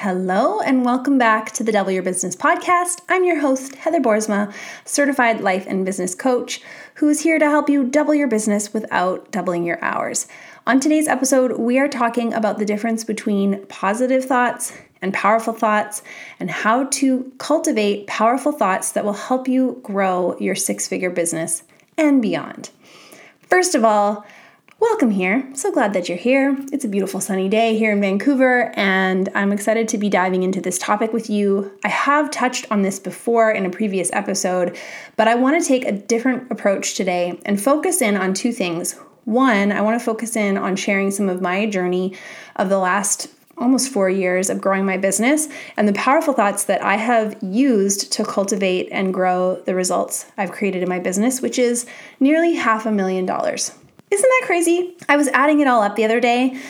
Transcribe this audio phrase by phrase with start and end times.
[0.00, 3.00] Hello, and welcome back to the Double Your Business podcast.
[3.08, 6.60] I'm your host, Heather Boersma, certified life and business coach,
[6.94, 10.28] who is here to help you double your business without doubling your hours.
[10.68, 14.72] On today's episode, we are talking about the difference between positive thoughts
[15.02, 16.02] and powerful thoughts,
[16.38, 21.64] and how to cultivate powerful thoughts that will help you grow your six figure business
[21.96, 22.70] and beyond.
[23.40, 24.24] First of all,
[24.80, 25.44] Welcome here.
[25.54, 26.56] So glad that you're here.
[26.72, 30.60] It's a beautiful sunny day here in Vancouver, and I'm excited to be diving into
[30.60, 31.76] this topic with you.
[31.84, 34.78] I have touched on this before in a previous episode,
[35.16, 38.92] but I want to take a different approach today and focus in on two things.
[39.24, 42.14] One, I want to focus in on sharing some of my journey
[42.54, 43.26] of the last
[43.56, 48.12] almost four years of growing my business and the powerful thoughts that I have used
[48.12, 51.84] to cultivate and grow the results I've created in my business, which is
[52.20, 53.72] nearly half a million dollars.
[54.10, 54.96] Isn't that crazy?
[55.08, 56.60] I was adding it all up the other day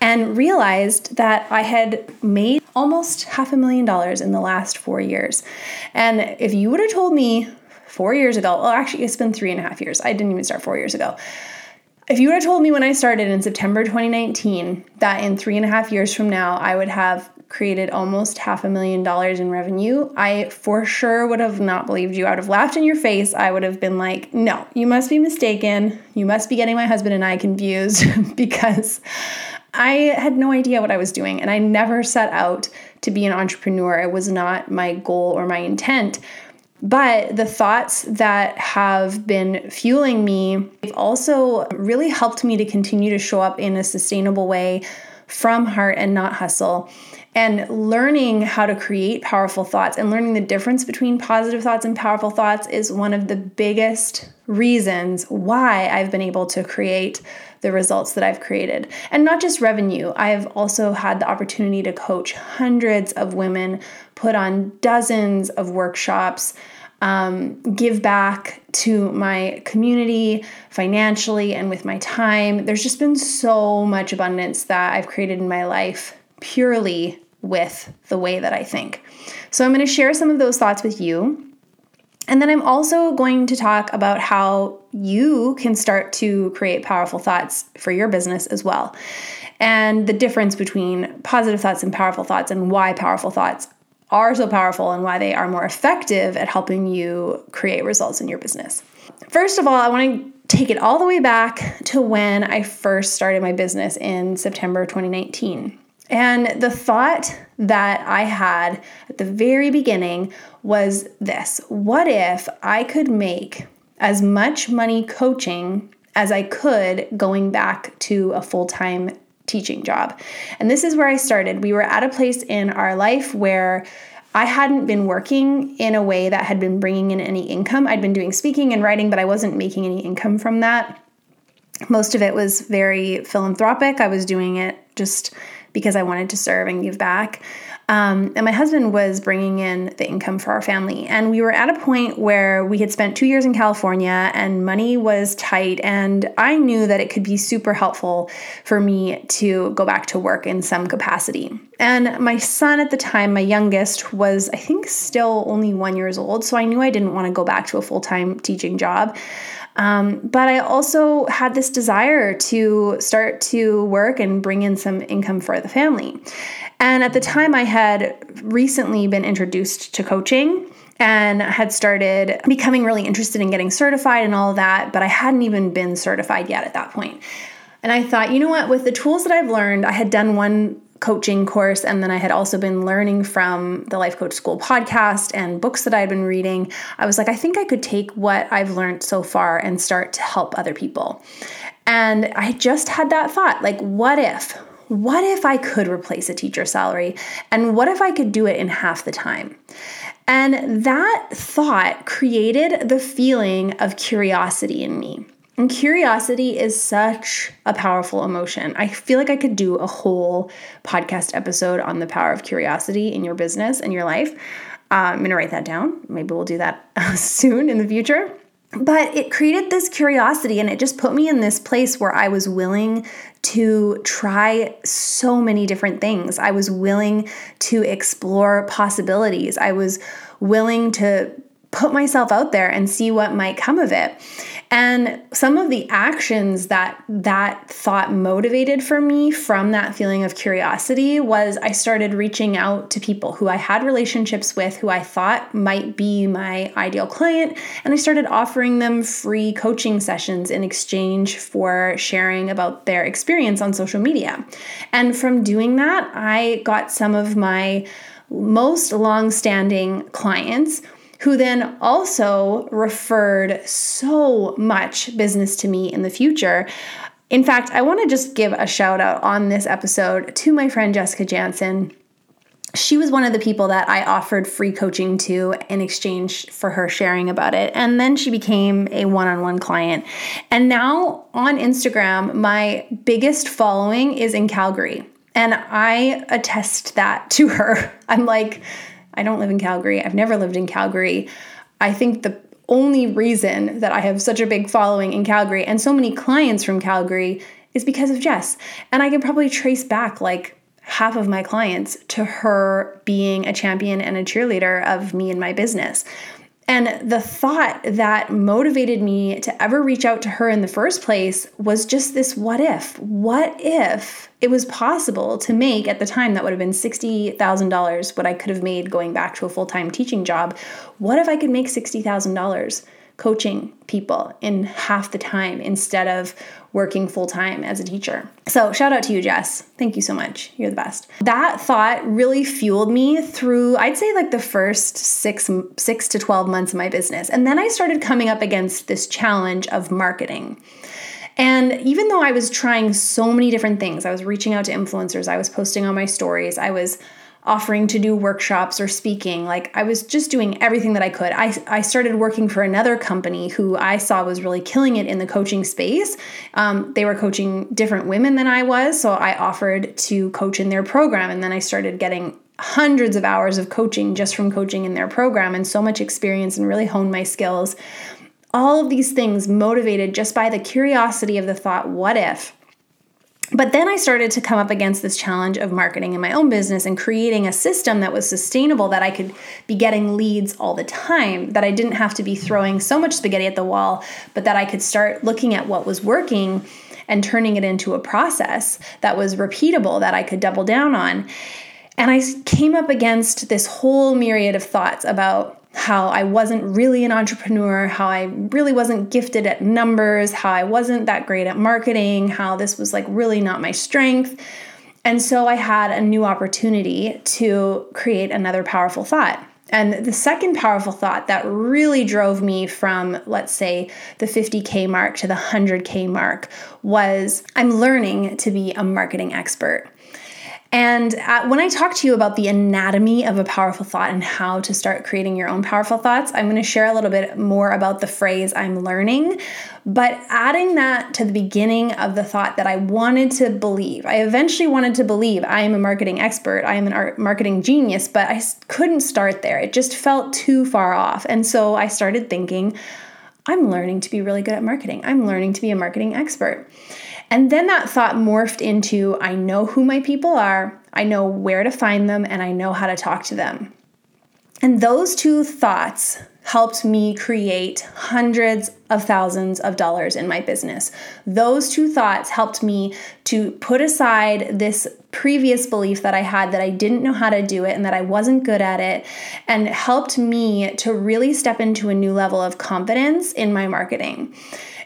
[0.00, 5.00] and realized that I had made almost half a million dollars in the last four
[5.00, 5.42] years.
[5.94, 7.48] And if you would have told me
[7.86, 10.00] four years ago, well, actually, it's been three and a half years.
[10.00, 11.16] I didn't even start four years ago.
[12.08, 15.56] If you would have told me when I started in September 2019 that in three
[15.56, 19.38] and a half years from now I would have created almost half a million dollars
[19.38, 22.24] in revenue, I for sure would have not believed you.
[22.24, 23.34] I would have laughed in your face.
[23.34, 25.98] I would have been like, no, you must be mistaken.
[26.14, 29.02] You must be getting my husband and I confused because
[29.74, 32.70] I had no idea what I was doing and I never set out
[33.02, 34.00] to be an entrepreneur.
[34.00, 36.20] It was not my goal or my intent.
[36.80, 43.10] But the thoughts that have been fueling me have also really helped me to continue
[43.10, 44.82] to show up in a sustainable way
[45.26, 46.90] from heart and not hustle
[47.34, 51.96] and learning how to create powerful thoughts and learning the difference between positive thoughts and
[51.96, 57.22] powerful thoughts is one of the biggest reasons why I've been able to create
[57.62, 58.88] the results that I've created.
[59.10, 63.80] And not just revenue, I've also had the opportunity to coach hundreds of women,
[64.14, 66.52] put on dozens of workshops.
[67.02, 72.64] Um, give back to my community financially and with my time.
[72.64, 78.16] There's just been so much abundance that I've created in my life purely with the
[78.16, 79.02] way that I think.
[79.50, 81.44] So, I'm going to share some of those thoughts with you.
[82.28, 87.18] And then I'm also going to talk about how you can start to create powerful
[87.18, 88.94] thoughts for your business as well.
[89.58, 93.66] And the difference between positive thoughts and powerful thoughts, and why powerful thoughts
[94.12, 98.28] are so powerful and why they are more effective at helping you create results in
[98.28, 98.82] your business.
[99.28, 102.62] First of all, I want to take it all the way back to when I
[102.62, 105.78] first started my business in September 2019.
[106.10, 112.84] And the thought that I had at the very beginning was this What if I
[112.84, 113.66] could make
[113.98, 119.16] as much money coaching as I could going back to a full time
[119.52, 120.18] teaching job?
[120.58, 121.62] And this is where I started.
[121.62, 123.86] We were at a place in our life where
[124.34, 127.86] I hadn't been working in a way that had been bringing in any income.
[127.86, 130.98] I'd been doing speaking and writing, but I wasn't making any income from that.
[131.88, 134.00] Most of it was very philanthropic.
[134.00, 135.34] I was doing it just
[135.72, 137.42] because I wanted to serve and give back.
[137.92, 141.06] Um, and my husband was bringing in the income for our family.
[141.08, 144.64] And we were at a point where we had spent two years in California and
[144.64, 145.78] money was tight.
[145.84, 148.30] And I knew that it could be super helpful
[148.64, 151.50] for me to go back to work in some capacity.
[151.78, 156.16] And my son at the time, my youngest, was I think still only one years
[156.16, 156.46] old.
[156.46, 159.14] So I knew I didn't want to go back to a full time teaching job.
[159.76, 165.02] Um, but I also had this desire to start to work and bring in some
[165.02, 166.20] income for the family.
[166.78, 170.66] And at the time, I had recently been introduced to coaching
[170.98, 175.06] and had started becoming really interested in getting certified and all of that, but I
[175.06, 177.22] hadn't even been certified yet at that point.
[177.82, 180.36] And I thought, you know what, with the tools that I've learned, I had done
[180.36, 181.84] one coaching course.
[181.84, 185.84] And then I had also been learning from the Life Coach School podcast and books
[185.84, 186.72] that I'd been reading.
[186.96, 190.14] I was like, I think I could take what I've learned so far and start
[190.14, 191.22] to help other people.
[191.86, 194.52] And I just had that thought like, what if?
[194.88, 197.16] What if I could replace a teacher salary?
[197.50, 199.56] And what if I could do it in half the time?
[200.28, 205.26] And that thought created the feeling of curiosity in me.
[205.58, 208.74] And curiosity is such a powerful emotion.
[208.76, 210.50] I feel like I could do a whole
[210.82, 214.32] podcast episode on the power of curiosity in your business and your life.
[214.90, 216.00] Uh, I'm going to write that down.
[216.08, 218.32] Maybe we'll do that soon in the future.
[218.72, 222.28] But it created this curiosity and it just put me in this place where I
[222.28, 223.06] was willing
[223.42, 226.38] to try so many different things.
[226.38, 227.28] I was willing
[227.60, 229.58] to explore possibilities.
[229.58, 229.98] I was
[230.40, 231.32] willing to
[231.70, 234.14] put myself out there and see what might come of it.
[234.72, 240.34] And some of the actions that that thought motivated for me from that feeling of
[240.34, 245.00] curiosity was I started reaching out to people who I had relationships with, who I
[245.00, 250.64] thought might be my ideal client, and I started offering them free coaching sessions in
[250.64, 254.42] exchange for sharing about their experience on social media.
[254.90, 257.86] And from doing that, I got some of my
[258.30, 260.80] most long standing clients
[261.22, 266.68] who then also referred so much business to me in the future.
[267.30, 270.68] In fact, I want to just give a shout out on this episode to my
[270.68, 271.92] friend Jessica Jansen.
[272.74, 276.70] She was one of the people that I offered free coaching to in exchange for
[276.70, 277.70] her sharing about it.
[277.76, 280.04] And then she became a one on one client.
[280.50, 285.06] And now on Instagram, my biggest following is in Calgary.
[285.34, 287.92] And I attest that to her.
[288.08, 288.62] I'm like,
[289.14, 290.02] I don't live in Calgary.
[290.02, 291.28] I've never lived in Calgary.
[291.80, 295.80] I think the only reason that I have such a big following in Calgary and
[295.80, 297.42] so many clients from Calgary
[297.74, 298.56] is because of Jess.
[298.90, 303.52] And I can probably trace back like half of my clients to her being a
[303.52, 306.04] champion and a cheerleader of me and my business.
[306.72, 311.02] And the thought that motivated me to ever reach out to her in the first
[311.02, 312.98] place was just this what if?
[312.98, 318.16] What if it was possible to make at the time that would have been $60,000
[318.16, 320.56] what I could have made going back to a full time teaching job?
[320.96, 322.84] What if I could make $60,000
[323.22, 326.34] coaching people in half the time instead of
[326.72, 328.28] working full time as a teacher.
[328.48, 329.62] So, shout out to you, Jess.
[329.78, 330.50] Thank you so much.
[330.56, 331.06] You're the best.
[331.20, 336.48] That thought really fueled me through, I'd say, like the first six, six to 12
[336.48, 337.30] months of my business.
[337.30, 340.60] And then I started coming up against this challenge of marketing.
[341.36, 344.72] And even though I was trying so many different things, I was reaching out to
[344.72, 346.98] influencers, I was posting on my stories, I was
[347.44, 349.44] offering to do workshops or speaking.
[349.44, 351.32] Like I was just doing everything that I could.
[351.32, 355.18] I, I started working for another company who I saw was really killing it in
[355.18, 356.16] the coaching space.
[356.54, 359.00] Um, they were coaching different women than I was.
[359.00, 361.30] So I offered to coach in their program.
[361.30, 365.08] And then I started getting hundreds of hours of coaching just from coaching in their
[365.08, 367.74] program and so much experience and really honed my skills.
[368.54, 372.52] All of these things motivated just by the curiosity of the thought, what if?
[373.54, 376.48] But then I started to come up against this challenge of marketing in my own
[376.48, 379.34] business and creating a system that was sustainable, that I could
[379.66, 383.12] be getting leads all the time, that I didn't have to be throwing so much
[383.12, 386.64] spaghetti at the wall, but that I could start looking at what was working
[387.08, 391.28] and turning it into a process that was repeatable, that I could double down on.
[391.98, 397.04] And I came up against this whole myriad of thoughts about how I wasn't really
[397.04, 401.56] an entrepreneur, how I really wasn't gifted at numbers, how I wasn't that great at
[401.56, 404.40] marketing, how this was like really not my strength.
[405.04, 409.44] And so I had a new opportunity to create another powerful thought.
[409.70, 415.16] And the second powerful thought that really drove me from, let's say, the 50K mark
[415.16, 416.48] to the 100K mark
[416.82, 419.88] was I'm learning to be a marketing expert.
[420.72, 424.24] And uh, when I talk to you about the anatomy of a powerful thought and
[424.24, 427.36] how to start creating your own powerful thoughts, I'm going to share a little bit
[427.36, 429.38] more about the phrase I'm learning.
[429.84, 434.22] But adding that to the beginning of the thought that I wanted to believe, I
[434.22, 438.08] eventually wanted to believe I am a marketing expert, I am an art marketing genius,
[438.08, 439.58] but I couldn't start there.
[439.58, 441.26] It just felt too far off.
[441.28, 442.78] And so I started thinking,
[443.44, 445.04] I'm learning to be really good at marketing.
[445.04, 446.66] I'm learning to be a marketing expert.
[447.32, 451.64] And then that thought morphed into I know who my people are, I know where
[451.64, 453.72] to find them, and I know how to talk to them.
[454.60, 460.92] And those two thoughts helped me create hundreds of thousands of dollars in my business.
[461.26, 466.60] Those two thoughts helped me to put aside this previous belief that I had that
[466.60, 469.06] I didn't know how to do it and that I wasn't good at it,
[469.48, 474.34] and helped me to really step into a new level of confidence in my marketing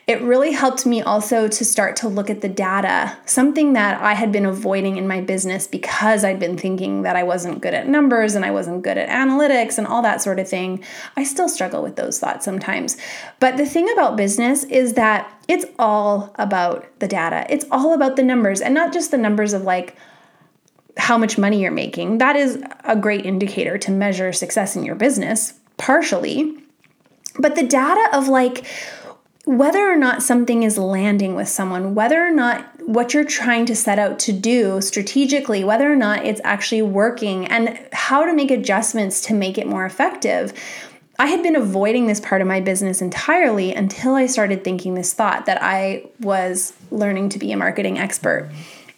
[0.06, 4.14] it really helped me also to start to look at the data, something that I
[4.14, 7.88] had been avoiding in my business because I'd been thinking that I wasn't good at
[7.88, 10.84] numbers and I wasn't good at analytics and all that sort of thing.
[11.16, 12.96] I still struggle with those thoughts sometimes.
[13.40, 18.14] But the thing about business is that it's all about the data, it's all about
[18.14, 19.96] the numbers, and not just the numbers of like,
[20.98, 22.18] how much money you're making.
[22.18, 26.56] That is a great indicator to measure success in your business, partially.
[27.38, 28.64] But the data of like,
[29.46, 33.76] whether or not something is landing with someone, whether or not what you're trying to
[33.76, 38.50] set out to do strategically, whether or not it's actually working, and how to make
[38.50, 40.52] adjustments to make it more effective.
[41.20, 45.12] I had been avoiding this part of my business entirely until I started thinking this
[45.12, 48.50] thought that I was learning to be a marketing expert.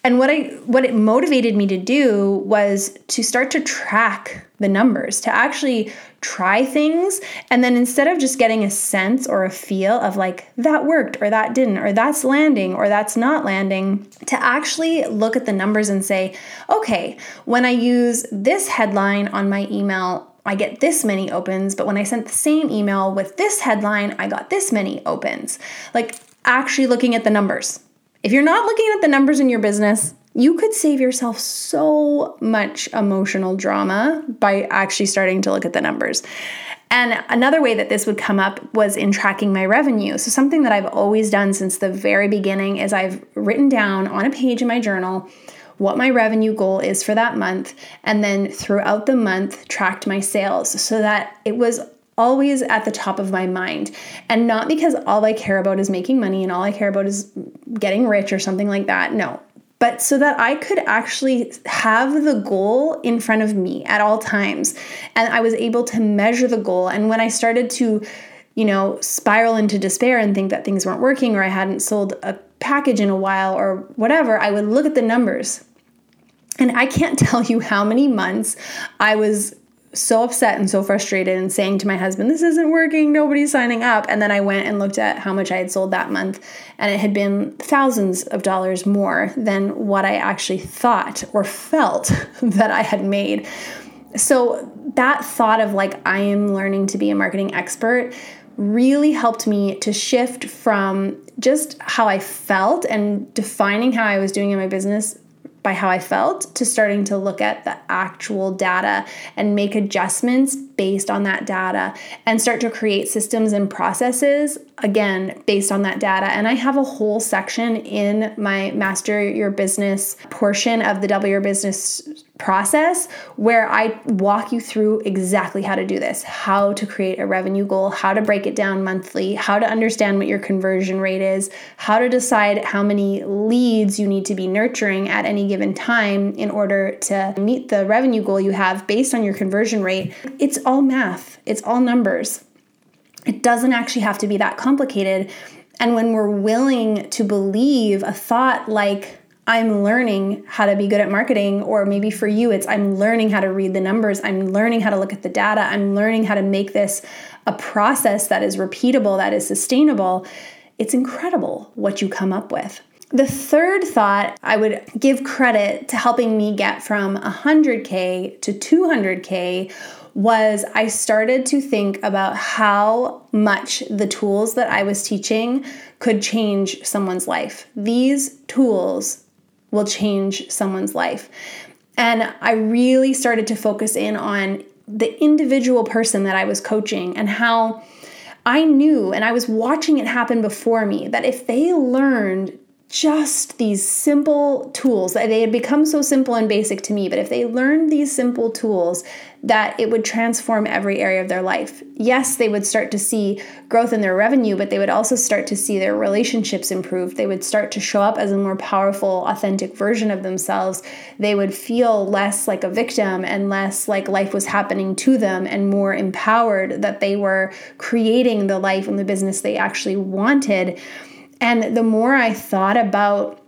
[0.02, 4.68] And what I what it motivated me to do was to start to track the
[4.68, 9.50] numbers, to actually try things and then instead of just getting a sense or a
[9.50, 14.04] feel of like that worked or that didn't or that's landing or that's not landing,
[14.26, 16.34] to actually look at the numbers and say,
[16.68, 21.86] "Okay, when I use this headline on my email, I get this many opens, but
[21.86, 25.58] when I sent the same email with this headline, I got this many opens."
[25.94, 27.80] Like actually looking at the numbers.
[28.22, 32.36] If you're not looking at the numbers in your business, you could save yourself so
[32.40, 36.22] much emotional drama by actually starting to look at the numbers.
[36.90, 40.16] And another way that this would come up was in tracking my revenue.
[40.16, 44.24] So, something that I've always done since the very beginning is I've written down on
[44.24, 45.28] a page in my journal
[45.78, 50.20] what my revenue goal is for that month, and then throughout the month, tracked my
[50.20, 51.80] sales so that it was
[52.18, 53.92] always at the top of my mind.
[54.28, 57.06] And not because all I care about is making money and all I care about
[57.06, 57.30] is
[57.78, 59.12] getting rich or something like that.
[59.12, 59.40] No,
[59.78, 64.18] but so that I could actually have the goal in front of me at all
[64.18, 64.74] times.
[65.14, 66.88] And I was able to measure the goal.
[66.88, 68.04] And when I started to,
[68.56, 72.14] you know, spiral into despair and think that things weren't working or I hadn't sold
[72.24, 75.64] a package in a while or whatever, I would look at the numbers.
[76.58, 78.56] And I can't tell you how many months
[78.98, 79.54] I was
[79.94, 83.82] so upset and so frustrated and saying to my husband, This isn't working, nobody's signing
[83.82, 84.06] up.
[84.08, 86.44] And then I went and looked at how much I had sold that month,
[86.78, 92.12] and it had been thousands of dollars more than what I actually thought or felt
[92.42, 93.46] that I had made.
[94.16, 98.14] So that thought of like, I am learning to be a marketing expert
[98.58, 104.32] really helped me to shift from just how I felt and defining how I was
[104.32, 105.16] doing in my business
[105.62, 109.04] by how I felt to starting to look at the actual data
[109.36, 111.94] and make adjustments based on that data
[112.26, 116.26] and start to create systems and processes again based on that data.
[116.26, 121.28] And I have a whole section in my Master Your Business portion of the Double
[121.28, 126.86] Your Business process where I walk you through exactly how to do this, how to
[126.86, 130.38] create a revenue goal, how to break it down monthly, how to understand what your
[130.38, 135.24] conversion rate is, how to decide how many leads you need to be nurturing at
[135.24, 139.34] any given time in order to meet the revenue goal you have based on your
[139.34, 140.14] conversion rate.
[140.38, 142.44] It's all math, it's all numbers.
[143.26, 145.30] It doesn't actually have to be that complicated.
[145.80, 149.18] And when we're willing to believe a thought like,
[149.48, 153.30] I'm learning how to be good at marketing, or maybe for you, it's I'm learning
[153.30, 156.24] how to read the numbers, I'm learning how to look at the data, I'm learning
[156.24, 157.00] how to make this
[157.46, 160.26] a process that is repeatable, that is sustainable.
[160.76, 162.82] It's incredible what you come up with.
[163.08, 169.72] The third thought I would give credit to helping me get from 100K to 200K
[170.12, 175.64] was I started to think about how much the tools that I was teaching
[176.00, 177.66] could change someone's life.
[177.74, 179.24] These tools
[179.70, 181.28] will change someone's life.
[181.96, 187.16] And I really started to focus in on the individual person that I was coaching
[187.16, 187.82] and how
[188.46, 193.58] I knew and I was watching it happen before me that if they learned just
[193.58, 195.12] these simple tools.
[195.12, 198.14] That they had become so simple and basic to me but if they learned these
[198.14, 199.04] simple tools
[199.42, 201.82] that it would transform every area of their life.
[201.94, 205.46] Yes they would start to see growth in their revenue but they would also start
[205.48, 207.16] to see their relationships improve.
[207.16, 210.82] They would start to show up as a more powerful authentic version of themselves.
[211.18, 215.46] They would feel less like a victim and less like life was happening to them
[215.46, 220.80] and more empowered that they were creating the life and the business they actually wanted
[221.40, 223.42] and the more I thought about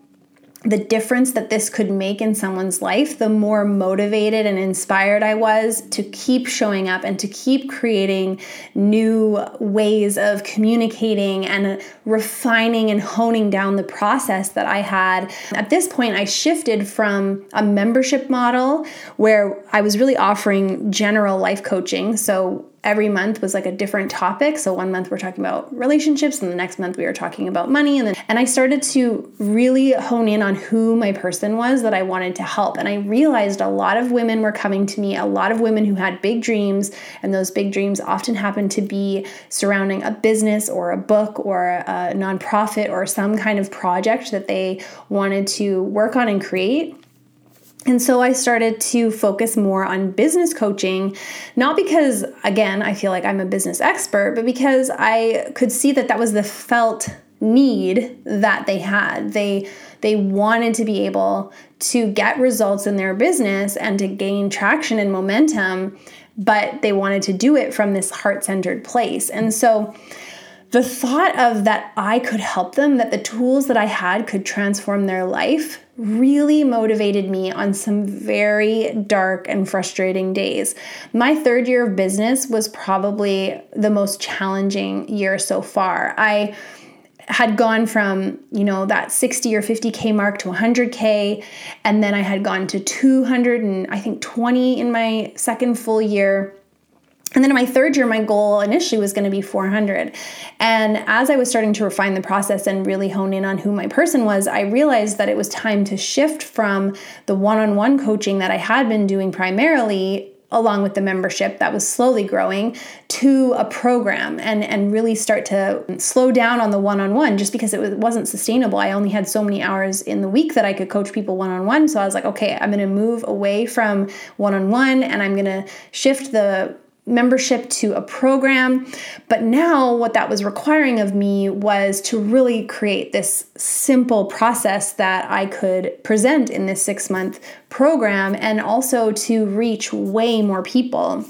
[0.62, 5.34] the difference that this could make in someone's life, the more motivated and inspired I
[5.34, 8.40] was to keep showing up and to keep creating
[8.74, 15.32] new ways of communicating and refining and honing down the process that I had.
[15.54, 18.84] At this point, I shifted from a membership model
[19.16, 22.18] where I was really offering general life coaching.
[22.18, 24.56] So every month was like a different topic.
[24.56, 27.70] So one month we're talking about relationships, and the next month we were talking about
[27.70, 27.98] money.
[27.98, 31.94] And then and I started to really hone in on who my person was that
[31.94, 32.78] I wanted to help.
[32.78, 35.84] And I realized a lot of women were coming to me, a lot of women
[35.84, 36.90] who had big dreams,
[37.22, 41.68] and those big dreams often happened to be surrounding a business or a book or
[41.86, 46.96] a nonprofit or some kind of project that they wanted to work on and create.
[47.86, 51.16] And so I started to focus more on business coaching,
[51.56, 55.92] not because, again, I feel like I'm a business expert, but because I could see
[55.92, 57.08] that that was the felt
[57.40, 59.32] need that they had.
[59.32, 59.68] They
[60.02, 64.98] they wanted to be able to get results in their business and to gain traction
[64.98, 65.98] and momentum,
[66.36, 69.30] but they wanted to do it from this heart-centered place.
[69.30, 69.94] And so
[70.70, 74.46] the thought of that I could help them, that the tools that I had could
[74.46, 80.74] transform their life, really motivated me on some very dark and frustrating days.
[81.12, 86.14] My third year of business was probably the most challenging year so far.
[86.16, 86.56] I
[87.26, 91.44] had gone from, you know, that 60 or 50K mark to 100K.
[91.84, 96.02] And then I had gone to 200 and I think 20 in my second full
[96.02, 96.54] year.
[97.34, 100.14] And then in my third year, my goal initially was going to be 400.
[100.58, 103.70] And as I was starting to refine the process and really hone in on who
[103.70, 106.96] my person was, I realized that it was time to shift from
[107.26, 111.58] the one on one coaching that I had been doing primarily along with the membership
[111.58, 116.70] that was slowly growing to a program and and really start to slow down on
[116.70, 120.22] the one-on-one just because it was, wasn't sustainable i only had so many hours in
[120.22, 122.80] the week that i could coach people one-on-one so i was like okay i'm going
[122.80, 124.08] to move away from
[124.38, 126.76] one-on-one and i'm going to shift the
[127.10, 128.90] membership to a program.
[129.28, 134.92] But now, what that was requiring of me was to really create this simple process
[134.94, 140.62] that I could present in this six month program and also to reach way more
[140.62, 141.24] people.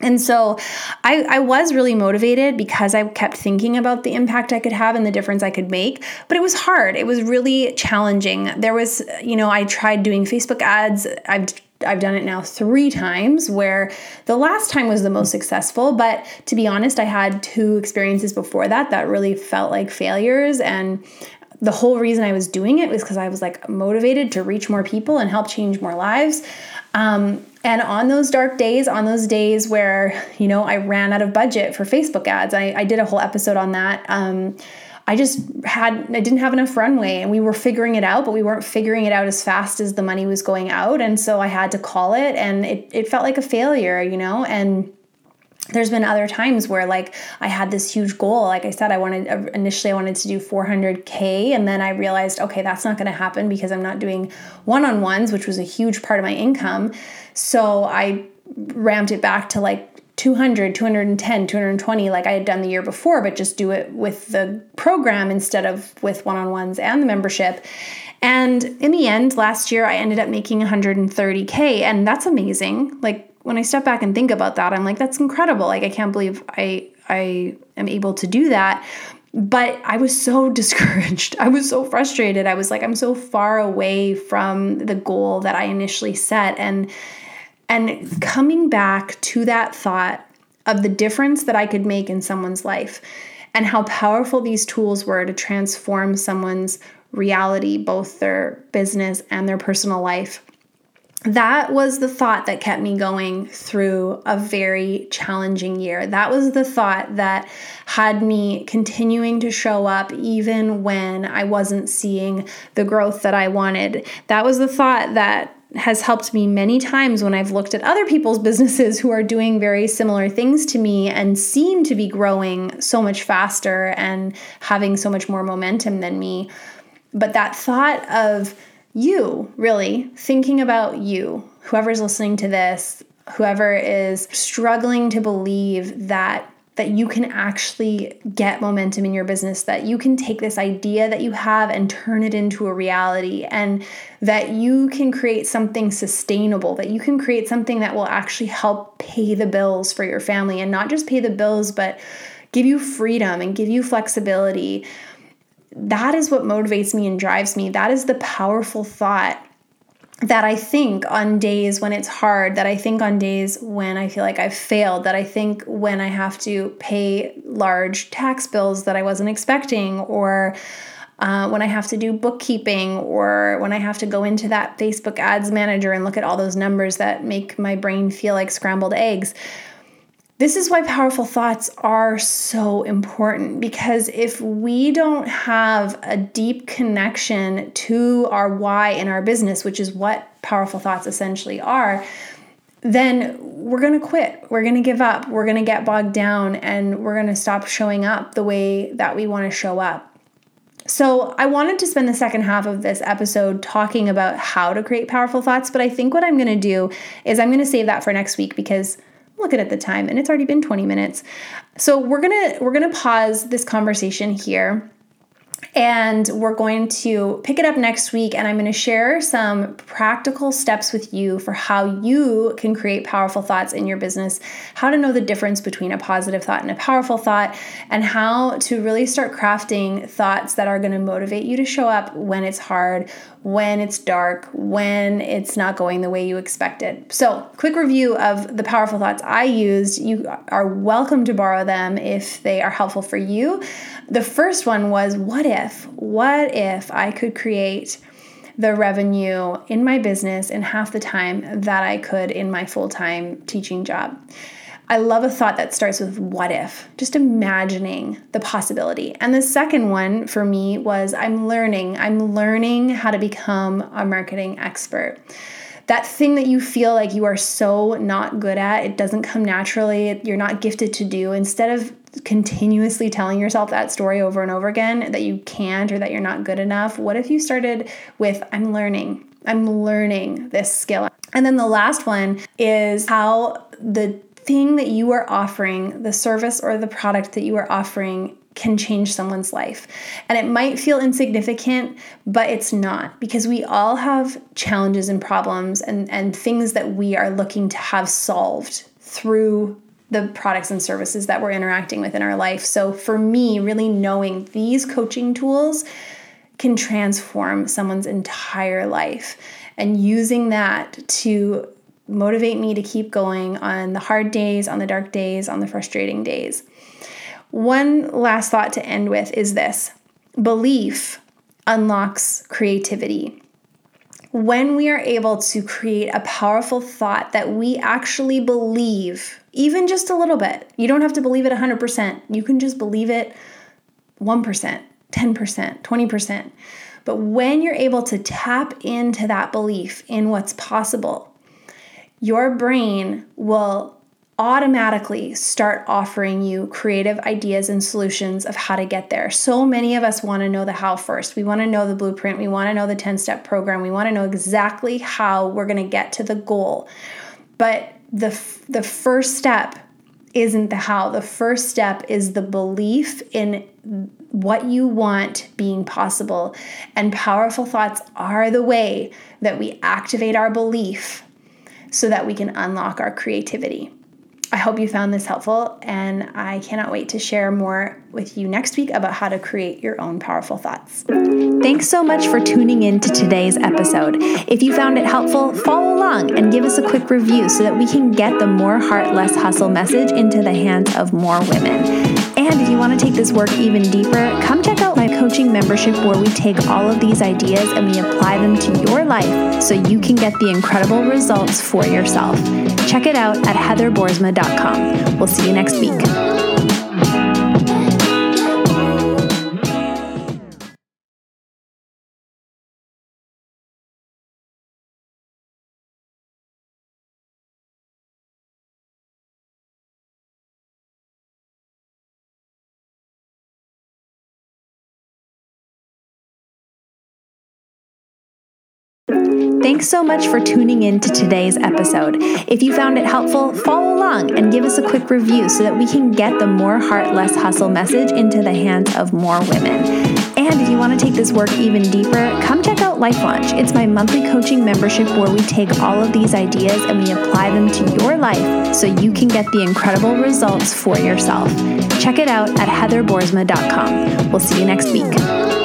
[0.00, 0.58] And so
[1.04, 4.96] I, I, was really motivated because I kept thinking about the impact I could have
[4.96, 6.04] and the difference I could make.
[6.26, 6.96] But it was hard.
[6.96, 8.50] It was really challenging.
[8.60, 11.06] There was, you know, I tried doing Facebook ads.
[11.26, 11.46] I've
[11.84, 13.92] I've done it now three times where
[14.26, 15.92] the last time was the most successful.
[15.92, 20.60] But to be honest, I had two experiences before that that really felt like failures.
[20.60, 21.04] And
[21.60, 24.68] the whole reason I was doing it was because I was like motivated to reach
[24.68, 26.42] more people and help change more lives.
[26.94, 31.22] Um, and on those dark days, on those days where, you know, I ran out
[31.22, 34.04] of budget for Facebook ads, I, I did a whole episode on that.
[34.08, 34.56] Um,
[35.06, 38.32] I just had I didn't have enough runway and we were figuring it out, but
[38.32, 41.00] we weren't figuring it out as fast as the money was going out.
[41.00, 44.16] And so I had to call it and it, it felt like a failure, you
[44.16, 44.90] know, and
[45.70, 48.42] there's been other times where like I had this huge goal.
[48.42, 51.90] Like I said, I wanted uh, initially I wanted to do 400k, and then I
[51.90, 54.30] realized okay, that's not going to happen because I'm not doing
[54.66, 56.92] one-on-ones, which was a huge part of my income.
[57.32, 62.68] So I ramped it back to like 200, 210, 220 like I had done the
[62.68, 66.78] year before, but just do it with the program instead of with one on ones
[66.78, 67.64] and the membership.
[68.22, 73.00] And in the end, last year I ended up making 130K, and that's amazing.
[73.00, 75.66] Like when I step back and think about that, I'm like, that's incredible.
[75.66, 78.84] Like I can't believe I I am able to do that.
[79.34, 81.36] But I was so discouraged.
[81.38, 82.46] I was so frustrated.
[82.46, 86.58] I was like, I'm so far away from the goal that I initially set.
[86.58, 86.90] And
[87.74, 90.24] and coming back to that thought
[90.64, 93.02] of the difference that I could make in someone's life
[93.52, 96.78] and how powerful these tools were to transform someone's
[97.10, 100.40] reality, both their business and their personal life.
[101.24, 106.06] That was the thought that kept me going through a very challenging year.
[106.06, 107.48] That was the thought that
[107.86, 113.48] had me continuing to show up even when I wasn't seeing the growth that I
[113.48, 114.06] wanted.
[114.28, 118.06] That was the thought that has helped me many times when I've looked at other
[118.06, 122.80] people's businesses who are doing very similar things to me and seem to be growing
[122.80, 126.50] so much faster and having so much more momentum than me.
[127.12, 128.54] But that thought of
[128.94, 133.02] you, really, thinking about you, whoever's listening to this,
[133.34, 139.62] whoever is struggling to believe that that you can actually get momentum in your business,
[139.62, 143.44] that you can take this idea that you have and turn it into a reality,
[143.44, 143.84] and
[144.20, 148.98] that you can create something sustainable, that you can create something that will actually help
[148.98, 152.00] pay the bills for your family and not just pay the bills, but
[152.50, 154.84] give you freedom and give you flexibility.
[155.76, 157.68] That is what motivates me and drives me.
[157.68, 159.44] That is the powerful thought
[160.20, 164.08] that I think on days when it's hard, that I think on days when I
[164.08, 168.84] feel like I've failed, that I think when I have to pay large tax bills
[168.84, 170.54] that I wasn't expecting, or
[171.18, 174.78] uh, when I have to do bookkeeping, or when I have to go into that
[174.78, 178.50] Facebook ads manager and look at all those numbers that make my brain feel like
[178.50, 179.34] scrambled eggs.
[180.38, 186.66] This is why powerful thoughts are so important because if we don't have a deep
[186.66, 192.04] connection to our why in our business, which is what powerful thoughts essentially are,
[192.80, 194.44] then we're going to quit.
[194.50, 195.28] We're going to give up.
[195.28, 198.92] We're going to get bogged down and we're going to stop showing up the way
[198.94, 200.10] that we want to show up.
[200.86, 204.82] So, I wanted to spend the second half of this episode talking about how to
[204.82, 206.90] create powerful thoughts, but I think what I'm going to do
[207.24, 208.98] is I'm going to save that for next week because
[209.44, 211.22] looking at the time and it's already been 20 minutes.
[211.78, 214.90] So we're going to we're going to pause this conversation here
[215.74, 219.74] and we're going to pick it up next week and I'm going to share some
[219.76, 224.40] practical steps with you for how you can create powerful thoughts in your business,
[224.74, 227.56] how to know the difference between a positive thought and a powerful thought,
[227.90, 231.88] and how to really start crafting thoughts that are going to motivate you to show
[231.88, 233.10] up when it's hard,
[233.44, 237.12] when it's dark, when it's not going the way you expected.
[237.12, 240.00] So, quick review of the powerful thoughts I used.
[240.00, 243.62] You are welcome to borrow them if they are helpful for you.
[244.08, 245.86] The first one was what if?
[245.88, 247.98] What if I could create
[248.56, 252.88] the revenue in my business in half the time that I could in my full
[252.88, 254.18] time teaching job?
[254.88, 259.14] I love a thought that starts with what if, just imagining the possibility.
[259.14, 261.96] And the second one for me was I'm learning.
[261.96, 265.18] I'm learning how to become a marketing expert.
[265.86, 269.44] That thing that you feel like you are so not good at, it doesn't come
[269.44, 271.92] naturally, you're not gifted to do, instead of
[272.24, 276.20] continuously telling yourself that story over and over again that you can't or that you're
[276.20, 279.28] not good enough, what if you started with I'm learning?
[279.46, 281.08] I'm learning this skill.
[281.32, 286.60] And then the last one is how the thing that you are offering, the service
[286.60, 289.88] or the product that you are offering, can change someone's life.
[290.28, 295.80] And it might feel insignificant, but it's not because we all have challenges and problems
[295.80, 299.80] and, and things that we are looking to have solved through
[300.10, 302.64] the products and services that we're interacting with in our life.
[302.64, 305.84] So for me, really knowing these coaching tools
[306.58, 309.36] can transform someone's entire life
[309.76, 311.66] and using that to
[312.06, 315.66] motivate me to keep going on the hard days, on the dark days, on the
[315.66, 316.64] frustrating days.
[317.50, 319.92] One last thought to end with is this
[320.40, 321.20] belief
[321.66, 323.40] unlocks creativity.
[324.32, 330.10] When we are able to create a powerful thought that we actually believe, even just
[330.10, 332.20] a little bit, you don't have to believe it 100%.
[332.28, 333.34] You can just believe it
[334.20, 336.50] 1%, 10%, 20%.
[337.04, 341.33] But when you're able to tap into that belief in what's possible,
[342.20, 343.94] your brain will
[344.38, 349.30] automatically start offering you creative ideas and solutions of how to get there.
[349.30, 351.36] So many of us want to know the how first.
[351.36, 352.38] We want to know the blueprint.
[352.38, 353.80] We want to know the 10 step program.
[353.80, 356.88] We want to know exactly how we're going to get to the goal.
[357.58, 358.28] But the,
[358.68, 359.78] the first step
[360.34, 361.10] isn't the how.
[361.10, 363.68] The first step is the belief in
[364.32, 366.56] what you want being possible.
[366.96, 371.22] And powerful thoughts are the way that we activate our belief
[371.94, 373.92] so that we can unlock our creativity.
[374.52, 378.46] I hope you found this helpful, and I cannot wait to share more with you
[378.46, 381.04] next week about how to create your own powerful thoughts.
[381.08, 384.16] Thanks so much for tuning in to today's episode.
[384.20, 387.76] If you found it helpful, follow along and give us a quick review so that
[387.76, 391.84] we can get the more heart, less hustle message into the hands of more women.
[392.36, 395.52] And if you want to take this work even deeper, come check out my coaching
[395.52, 399.62] membership where we take all of these ideas and we apply them to your life
[399.62, 402.36] so you can get the incredible results for yourself.
[402.88, 405.18] Check it out at heatherboersma.com.
[405.18, 406.23] We'll see you next week.
[429.34, 432.16] Thanks so much for tuning in to today's episode.
[432.46, 435.76] If you found it helpful, follow along and give us a quick review so that
[435.76, 439.84] we can get the more heart, less hustle message into the hands of more women.
[440.36, 443.52] And if you want to take this work even deeper, come check out Life Launch.
[443.52, 447.50] It's my monthly coaching membership where we take all of these ideas and we apply
[447.50, 451.48] them to your life so you can get the incredible results for yourself.
[452.00, 454.30] Check it out at heatherboersma.com.
[454.30, 455.63] We'll see you next week.